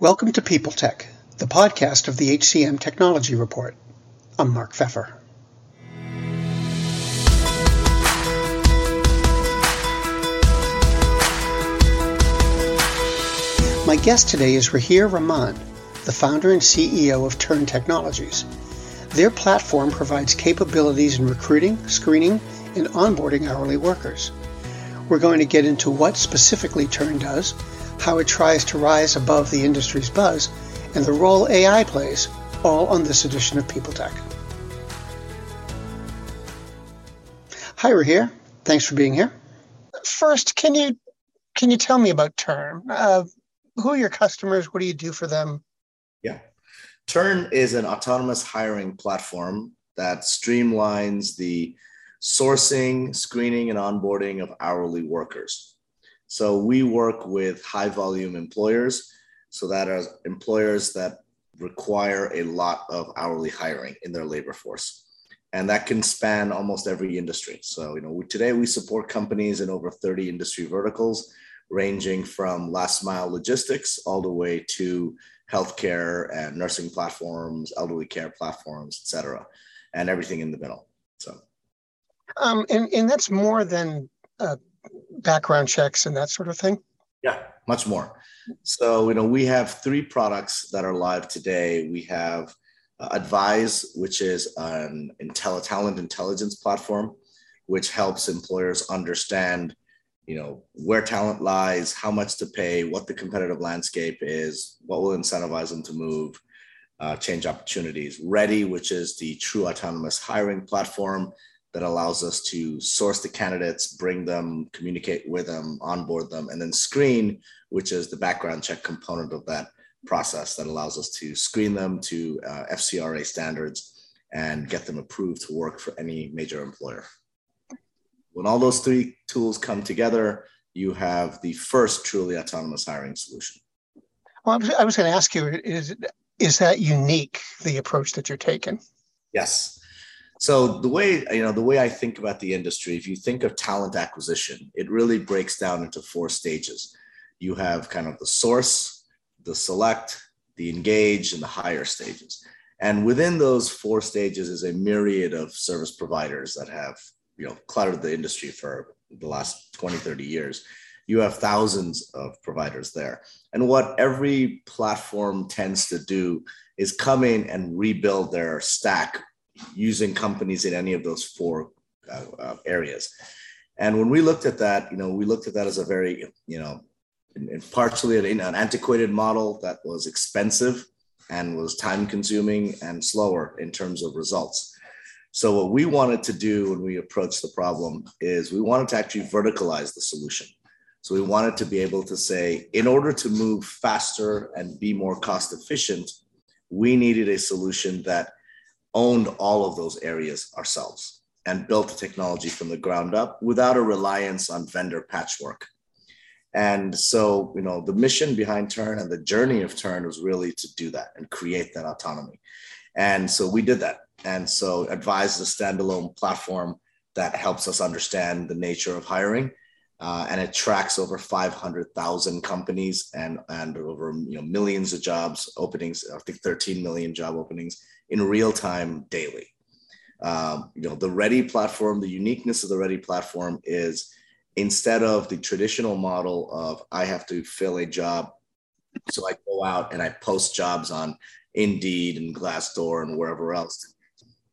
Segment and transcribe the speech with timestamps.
[0.00, 3.74] Welcome to People Tech, the podcast of the HCM Technology Report.
[4.38, 5.12] I'm Mark Feffer.
[13.88, 15.56] My guest today is Rahir Rahman,
[16.04, 18.44] the founder and CEO of Turn Technologies.
[19.08, 22.40] Their platform provides capabilities in recruiting, screening,
[22.76, 24.30] and onboarding hourly workers.
[25.08, 27.54] We're going to get into what specifically Turn does,
[28.00, 30.50] how it tries to rise above the industry's buzz,
[30.94, 32.28] and the role AI plays,
[32.62, 34.12] all on this edition of People Tech.
[37.76, 38.30] Hi, Rahir.
[38.64, 39.32] Thanks for being here.
[40.04, 40.98] First, can you
[41.54, 42.82] can you tell me about Turn?
[42.88, 43.24] Uh,
[43.76, 44.66] who are your customers?
[44.66, 45.62] What do you do for them?
[46.22, 46.38] Yeah.
[47.06, 51.74] Turn is an autonomous hiring platform that streamlines the
[52.20, 55.76] sourcing, screening, and onboarding of hourly workers.
[56.26, 59.12] So we work with high volume employers.
[59.50, 61.20] So that are employers that
[61.58, 65.04] require a lot of hourly hiring in their labor force.
[65.52, 67.60] And that can span almost every industry.
[67.62, 71.32] So, you know, today we support companies in over 30 industry verticals
[71.70, 75.16] ranging from last mile logistics all the way to
[75.50, 79.46] healthcare and nursing platforms, elderly care platforms, et cetera,
[79.94, 80.86] and everything in the middle.
[81.18, 81.40] So,
[82.36, 84.08] um, and, and that's more than
[84.40, 84.56] uh,
[85.18, 86.78] background checks and that sort of thing?
[87.22, 88.20] Yeah, much more.
[88.62, 91.88] So, you know, we have three products that are live today.
[91.88, 92.54] We have
[93.00, 97.14] uh, Advise, which is an intel- talent intelligence platform,
[97.66, 99.74] which helps employers understand
[100.28, 105.00] you know where talent lies how much to pay what the competitive landscape is what
[105.00, 106.38] will incentivize them to move
[107.00, 111.32] uh, change opportunities ready which is the true autonomous hiring platform
[111.74, 116.60] that allows us to source the candidates bring them communicate with them onboard them and
[116.60, 119.68] then screen which is the background check component of that
[120.06, 125.40] process that allows us to screen them to uh, fcra standards and get them approved
[125.40, 127.04] to work for any major employer
[128.38, 133.60] when all those three tools come together, you have the first truly autonomous hiring solution.
[134.44, 135.96] Well, I was going to ask you is
[136.38, 138.78] is that unique the approach that you're taking?
[139.32, 139.80] Yes.
[140.40, 143.42] So the way you know the way I think about the industry, if you think
[143.42, 146.96] of talent acquisition, it really breaks down into four stages.
[147.40, 149.04] You have kind of the source,
[149.44, 150.20] the select,
[150.56, 152.44] the engage, and the hire stages.
[152.80, 156.96] And within those four stages is a myriad of service providers that have
[157.38, 160.64] you know cluttered the industry for the last 20 30 years
[161.06, 163.22] you have thousands of providers there
[163.54, 166.44] and what every platform tends to do
[166.76, 169.22] is come in and rebuild their stack
[169.74, 171.70] using companies in any of those four
[172.10, 173.12] uh, uh, areas
[173.78, 176.24] and when we looked at that you know we looked at that as a very
[176.46, 176.80] you know
[177.36, 180.84] in, in partially an, an antiquated model that was expensive
[181.30, 184.74] and was time consuming and slower in terms of results
[185.30, 188.96] so what we wanted to do when we approached the problem is we wanted to
[188.96, 190.46] actually verticalize the solution.
[191.02, 194.92] So we wanted to be able to say, in order to move faster and be
[194.92, 196.10] more cost efficient,
[196.70, 198.32] we needed a solution that
[198.94, 203.76] owned all of those areas ourselves and built the technology from the ground up without
[203.76, 205.66] a reliance on vendor patchwork.
[206.54, 210.52] And so, you know, the mission behind Turn and the journey of Turn was really
[210.52, 212.40] to do that and create that autonomy.
[212.96, 213.98] And so we did that.
[214.24, 216.76] And so Advise is a standalone platform
[217.14, 219.50] that helps us understand the nature of hiring.
[220.00, 225.52] Uh, and it tracks over 500,000 companies and, and over you know, millions of jobs
[225.56, 229.46] openings, I think 13 million job openings in real time daily.
[230.22, 234.12] Um, you know, the Ready platform, the uniqueness of the Ready platform is
[234.56, 238.32] instead of the traditional model of I have to fill a job,
[239.10, 241.16] so I go out and I post jobs on
[241.54, 243.94] Indeed and Glassdoor and wherever else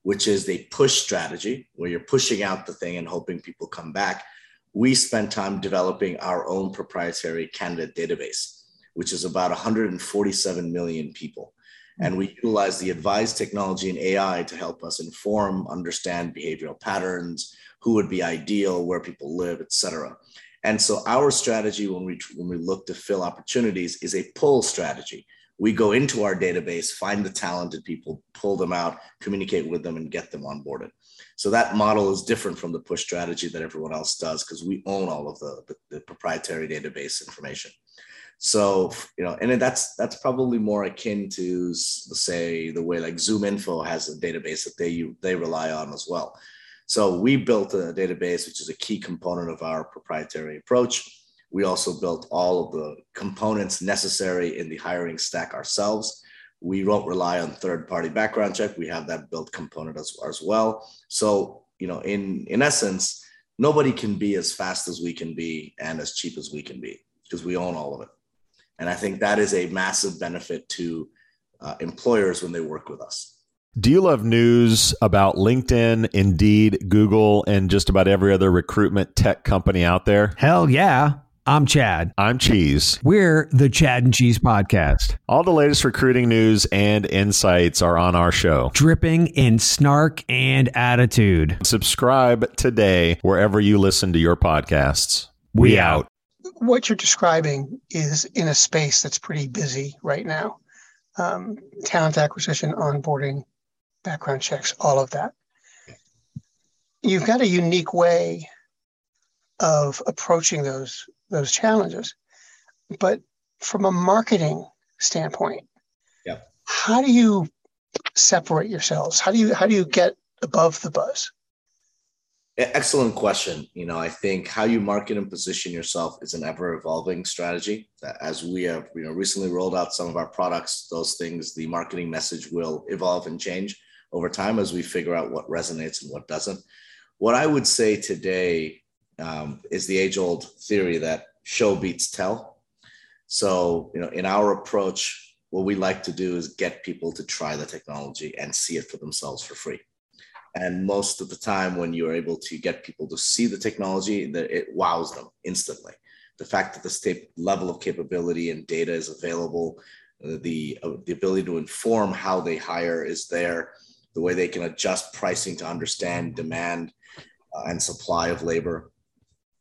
[0.05, 3.91] which is the push strategy where you're pushing out the thing and hoping people come
[3.91, 4.23] back.
[4.71, 11.54] We spent time developing our own proprietary candidate database, which is about 147 million people.
[11.99, 17.55] And we utilize the Advise technology and AI to help us inform, understand behavioral patterns,
[17.81, 20.17] who would be ideal, where people live, et cetera.
[20.63, 24.61] And so our strategy when we when we look to fill opportunities is a pull
[24.61, 25.25] strategy
[25.57, 29.95] we go into our database, find the talented people, pull them out, communicate with them,
[29.95, 30.89] and get them onboarded.
[31.37, 34.83] So that model is different from the push strategy that everyone else does because we
[34.85, 37.71] own all of the, the, the, proprietary database information.
[38.37, 43.85] So you know, and that's that's probably more akin to say the way like ZoomInfo
[43.85, 46.37] has a database that they they rely on as well.
[46.87, 51.03] So we built a database which is a key component of our proprietary approach
[51.51, 56.21] We also built all of the components necessary in the hiring stack ourselves.
[56.59, 58.77] We don't rely on third-party background check.
[58.77, 60.85] We have that built component as, as well.
[61.07, 63.23] So, you know, in in essence,
[63.57, 66.81] nobody can be as fast as we can be and as cheap as we can
[66.81, 68.09] be because we own all of it.
[68.79, 71.09] And I think that is a massive benefit to
[71.61, 73.31] uh, employers when they work with us.
[73.77, 79.43] Do you love news about LinkedIn, Indeed, Google, and just about every other recruitment tech
[79.43, 80.33] company out there?
[80.37, 81.15] Hell yeah.
[81.47, 82.11] I'm Chad.
[82.17, 82.99] I'm Cheese.
[83.03, 85.17] We're the Chad and Cheese Podcast.
[85.29, 90.75] All the latest recruiting news and insights are on our show, dripping in snark and
[90.75, 91.57] attitude.
[91.61, 95.27] Subscribe today wherever you listen to your podcasts.
[95.53, 96.07] We, we out.
[96.55, 100.59] What you're describing is in a space that's pretty busy right now
[101.17, 103.43] um, talent acquisition, onboarding,
[104.03, 105.33] background checks, all of that.
[107.01, 108.49] You've got a unique way
[109.59, 112.15] of approaching those those challenges.
[112.99, 113.21] But
[113.59, 114.67] from a marketing
[114.99, 115.67] standpoint,
[116.25, 116.39] yeah.
[116.65, 117.47] how do you
[118.15, 119.19] separate yourselves?
[119.19, 121.31] How do you how do you get above the buzz?
[122.57, 123.67] Excellent question.
[123.73, 127.89] You know, I think how you market and position yourself is an ever evolving strategy.
[128.21, 131.67] As we have, you know, recently rolled out some of our products, those things, the
[131.67, 133.77] marketing message will evolve and change
[134.13, 136.61] over time as we figure out what resonates and what doesn't.
[137.17, 138.81] What I would say today
[139.19, 142.61] um, is the age old theory that show beats tell.
[143.27, 147.23] So, you know, in our approach, what we like to do is get people to
[147.25, 149.81] try the technology and see it for themselves for free.
[150.55, 154.31] And most of the time, when you're able to get people to see the technology,
[154.31, 155.93] that it wows them instantly.
[156.39, 159.79] The fact that the level of capability and data is available,
[160.23, 163.73] uh, the uh, the ability to inform how they hire is there,
[164.13, 166.93] the way they can adjust pricing to understand demand
[167.53, 168.91] uh, and supply of labor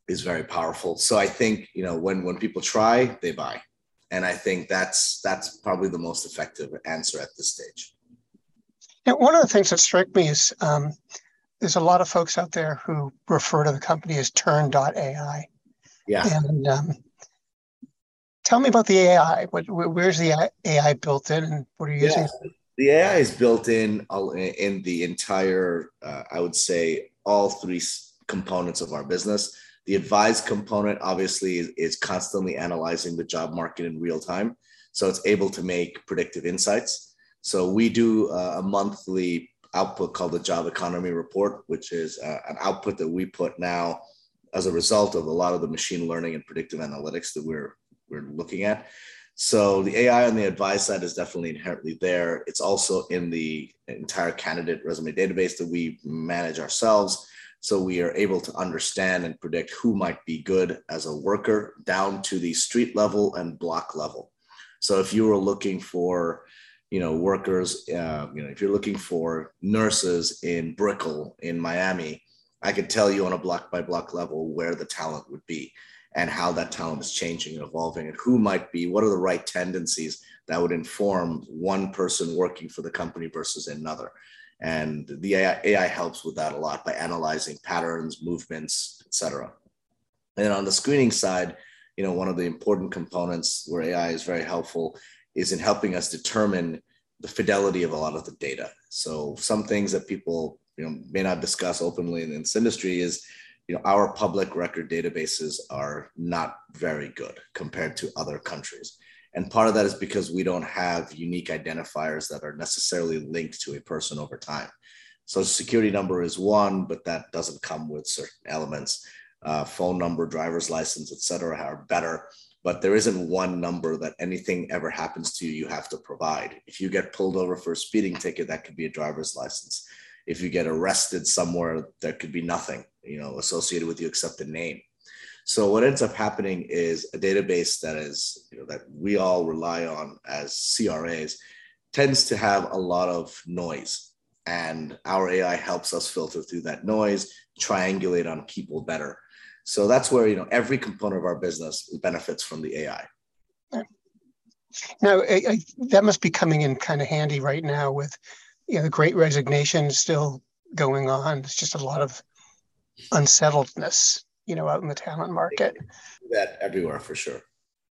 [0.07, 0.97] is very powerful.
[0.97, 3.61] So I think you know when when people try, they buy,
[4.13, 7.95] and I think that's that's probably the most effective answer at this stage.
[9.07, 10.93] Now, one of the things that struck me is um,
[11.61, 15.47] there's a lot of folks out there who refer to the company as Turn.ai.
[16.07, 16.47] Yeah.
[16.47, 16.91] And um,
[18.45, 19.47] tell me about the AI.
[19.51, 22.21] What, where's the AI built in, and what are you yeah.
[22.23, 22.29] using?
[22.77, 24.07] The AI is built in
[24.59, 27.81] in the entire, uh, I would say, all three
[28.27, 29.57] components of our business.
[29.87, 34.57] The Advise component obviously is, is constantly analyzing the job market in real time.
[34.93, 37.04] So it's able to make predictive insights.
[37.45, 42.57] So we do a monthly output called the Job Economy Report, which is uh, an
[42.59, 44.01] output that we put now
[44.55, 47.77] as a result of a lot of the machine learning and predictive analytics that we're
[48.09, 48.87] we're looking at.
[49.35, 52.45] So the AI on the Advise side is definitely inherently there.
[52.47, 57.29] It's also in the entire candidate resume database that we manage ourselves.
[57.61, 61.75] So we are able to understand and predict who might be good as a worker
[61.85, 64.31] down to the street level and block level.
[64.81, 66.45] So if you were looking for,
[66.95, 72.23] you know, workers, uh, you know, if you're looking for nurses in Brickell in Miami,
[72.63, 75.73] I could tell you on a block by block level where the talent would be
[76.15, 79.17] and how that talent is changing and evolving and who might be, what are the
[79.17, 84.13] right tendencies that would inform one person working for the company versus another.
[84.61, 89.53] And the AI, AI helps with that a lot by analyzing patterns, movements, etc.
[90.37, 91.57] And on the screening side,
[91.97, 94.97] you know, one of the important components where AI is very helpful
[95.35, 96.83] is in helping us determine
[97.21, 98.71] the fidelity of a lot of the data.
[98.91, 103.25] So some things that people you know may not discuss openly in this industry is
[103.69, 108.99] you know our public record databases are not very good compared to other countries
[109.35, 113.61] and part of that is because we don't have unique identifiers that are necessarily linked
[113.63, 114.69] to a person over time.
[115.27, 119.07] So security number is one, but that doesn't come with certain elements.
[119.43, 122.29] Uh, phone number, driver's license, et cetera, are better.
[122.65, 126.63] But there isn't one number that anything ever happens to you, you have to provide.
[126.67, 129.87] If you get pulled over for a speeding ticket, that could be a driver's license.
[130.27, 134.39] If you get arrested somewhere, there could be nothing, you know, associated with you except
[134.39, 134.81] the name.
[135.45, 139.45] So what ends up happening is a database that is, you know, that we all
[139.45, 141.39] rely on as CRAs
[141.93, 144.13] tends to have a lot of noise.
[144.47, 147.31] And our AI helps us filter through that noise,
[147.61, 149.19] triangulate on people better.
[149.65, 153.07] So that's where, you know, every component of our business benefits from the AI.
[155.01, 155.59] Now, I, I,
[155.91, 158.17] that must be coming in kind of handy right now with,
[158.69, 160.43] you know, the great resignation still
[160.75, 161.39] going on.
[161.39, 162.23] It's just a lot of
[163.13, 165.77] unsettledness you know, out in the talent market.
[166.31, 167.41] That everywhere for sure.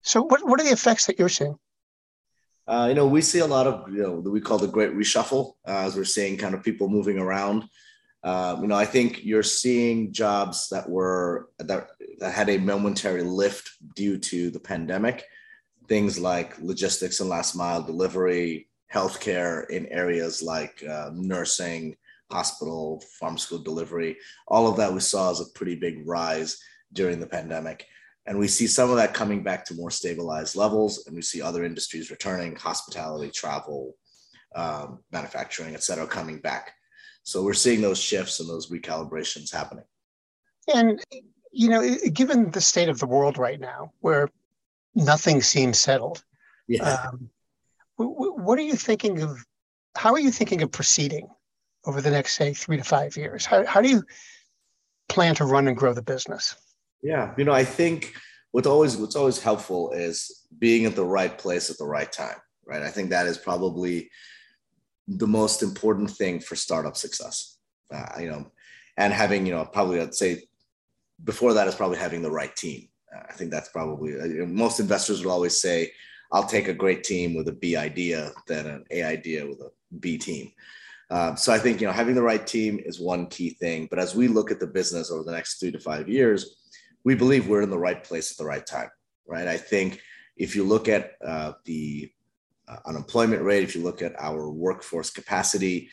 [0.01, 1.57] So, what what are the effects that you're seeing?
[2.67, 5.53] Uh, you know, we see a lot of you know we call the great reshuffle
[5.67, 7.65] uh, as we're seeing kind of people moving around.
[8.23, 11.87] Um, you know, I think you're seeing jobs that were that
[12.19, 15.25] had a momentary lift due to the pandemic.
[15.87, 21.95] Things like logistics and last mile delivery, healthcare in areas like uh, nursing,
[22.31, 26.59] hospital, pharmaceutical delivery, all of that we saw as a pretty big rise
[26.93, 27.85] during the pandemic.
[28.25, 31.07] And we see some of that coming back to more stabilized levels.
[31.07, 33.95] And we see other industries returning, hospitality, travel,
[34.55, 36.73] um, manufacturing, et cetera, coming back.
[37.23, 39.85] So we're seeing those shifts and those recalibrations happening.
[40.73, 41.01] And,
[41.51, 44.29] you know, given the state of the world right now, where
[44.95, 46.23] nothing seems settled,
[46.67, 47.07] yeah.
[47.11, 47.29] um,
[47.95, 49.43] what are you thinking of?
[49.95, 51.27] How are you thinking of proceeding
[51.85, 53.45] over the next, say, three to five years?
[53.45, 54.03] How, how do you
[55.09, 56.55] plan to run and grow the business?
[57.01, 58.13] Yeah, you know, I think
[58.51, 62.37] what's always what's always helpful is being at the right place at the right time,
[62.65, 62.81] right?
[62.81, 64.09] I think that is probably
[65.17, 67.57] the most important thing for startup success.
[67.93, 68.51] Uh, you know,
[68.97, 70.43] and having you know probably I'd say
[71.23, 72.87] before that is probably having the right team.
[73.13, 75.91] Uh, I think that's probably uh, most investors will always say,
[76.31, 79.71] "I'll take a great team with a B idea than an A idea with a
[79.99, 80.51] B team."
[81.09, 83.87] Um, so I think you know having the right team is one key thing.
[83.89, 86.55] But as we look at the business over the next three to five years,
[87.03, 88.89] we believe we're in the right place at the right time,
[89.27, 89.47] right?
[89.47, 90.01] I think
[90.37, 92.18] if you look at uh, the uh,
[92.69, 95.89] Uh, unemployment rate, if you look at our workforce capacity,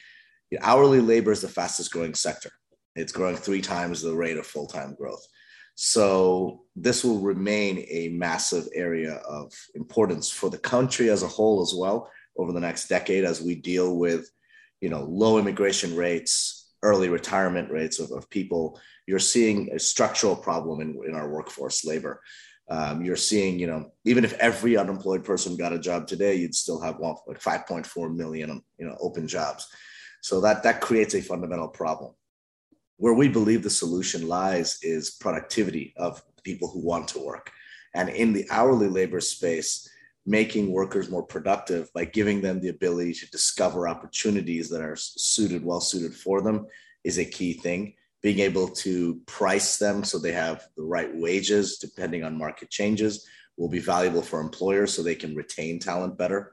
[0.61, 2.51] hourly labor is the fastest growing sector.
[2.95, 5.25] It's growing three times the rate of full time growth.
[5.75, 11.63] So this will remain a massive area of importance for the country as a whole
[11.63, 14.31] as well over the next decade as we deal with,
[14.81, 20.35] you know, low immigration rates, early retirement rates of, of people you're seeing a structural
[20.35, 22.21] problem in, in our workforce labor.
[22.69, 26.55] Um, you're seeing, you know, even if every unemployed person got a job today, you'd
[26.55, 29.69] still have one, like 5.4 million, you know, open jobs.
[30.21, 32.15] So that that creates a fundamental problem.
[32.97, 37.53] Where we believe the solution lies is productivity of people who want to work,
[37.95, 39.89] and in the hourly labor space,
[40.25, 45.65] making workers more productive by giving them the ability to discover opportunities that are suited,
[45.65, 46.67] well suited for them,
[47.05, 47.95] is a key thing
[48.27, 53.25] being able to price them so they have the right wages depending on market changes
[53.57, 56.53] will be valuable for employers so they can retain talent better.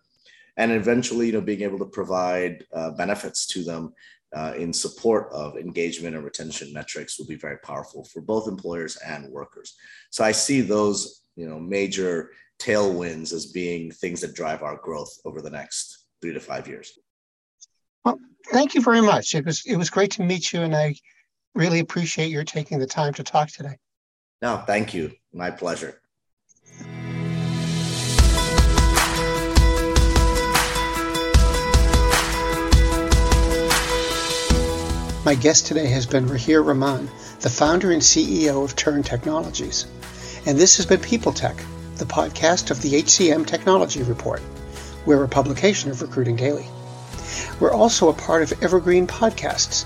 [0.55, 3.91] And eventually you know being able to provide uh, benefits to them
[4.35, 8.95] uh, in support of engagement and retention metrics will be very powerful for both employers
[8.97, 9.75] and workers.
[10.11, 15.13] So i see those you know major tailwinds as being things that drive our growth
[15.25, 16.87] over the next three to five years.
[18.05, 18.19] Well
[18.51, 19.33] thank you very much.
[19.33, 20.93] It was it was great to meet you and i
[21.55, 23.77] really appreciate your taking the time to talk today.
[24.41, 25.11] No, thank you.
[25.31, 25.99] My pleasure.
[35.25, 39.85] My guest today has been Rahir Rahman, the founder and CEO of Turn Technologies.
[40.45, 41.55] And this has been People Tech,
[41.95, 44.41] the podcast of the HCM Technology Report.
[45.05, 46.65] We're a publication of Recruiting Daily.
[47.61, 49.85] We're also a part of Evergreen Podcasts,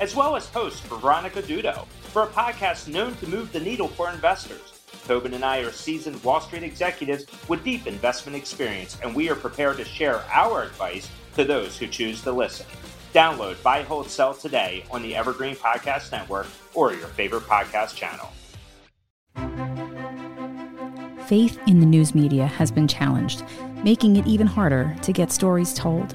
[0.00, 3.88] as well as host for Veronica Dudo for a podcast known to move the needle
[3.88, 4.72] for investors.
[5.06, 9.36] Tobin and I are seasoned Wall Street executives with deep investment experience, and we are
[9.36, 12.66] prepared to share our advice to those who choose to listen.
[13.12, 18.28] Download Buy, Hold, Sell today on the Evergreen Podcast Network or your favorite podcast channel.
[21.26, 23.42] Faith in the news media has been challenged,
[23.82, 26.14] making it even harder to get stories told.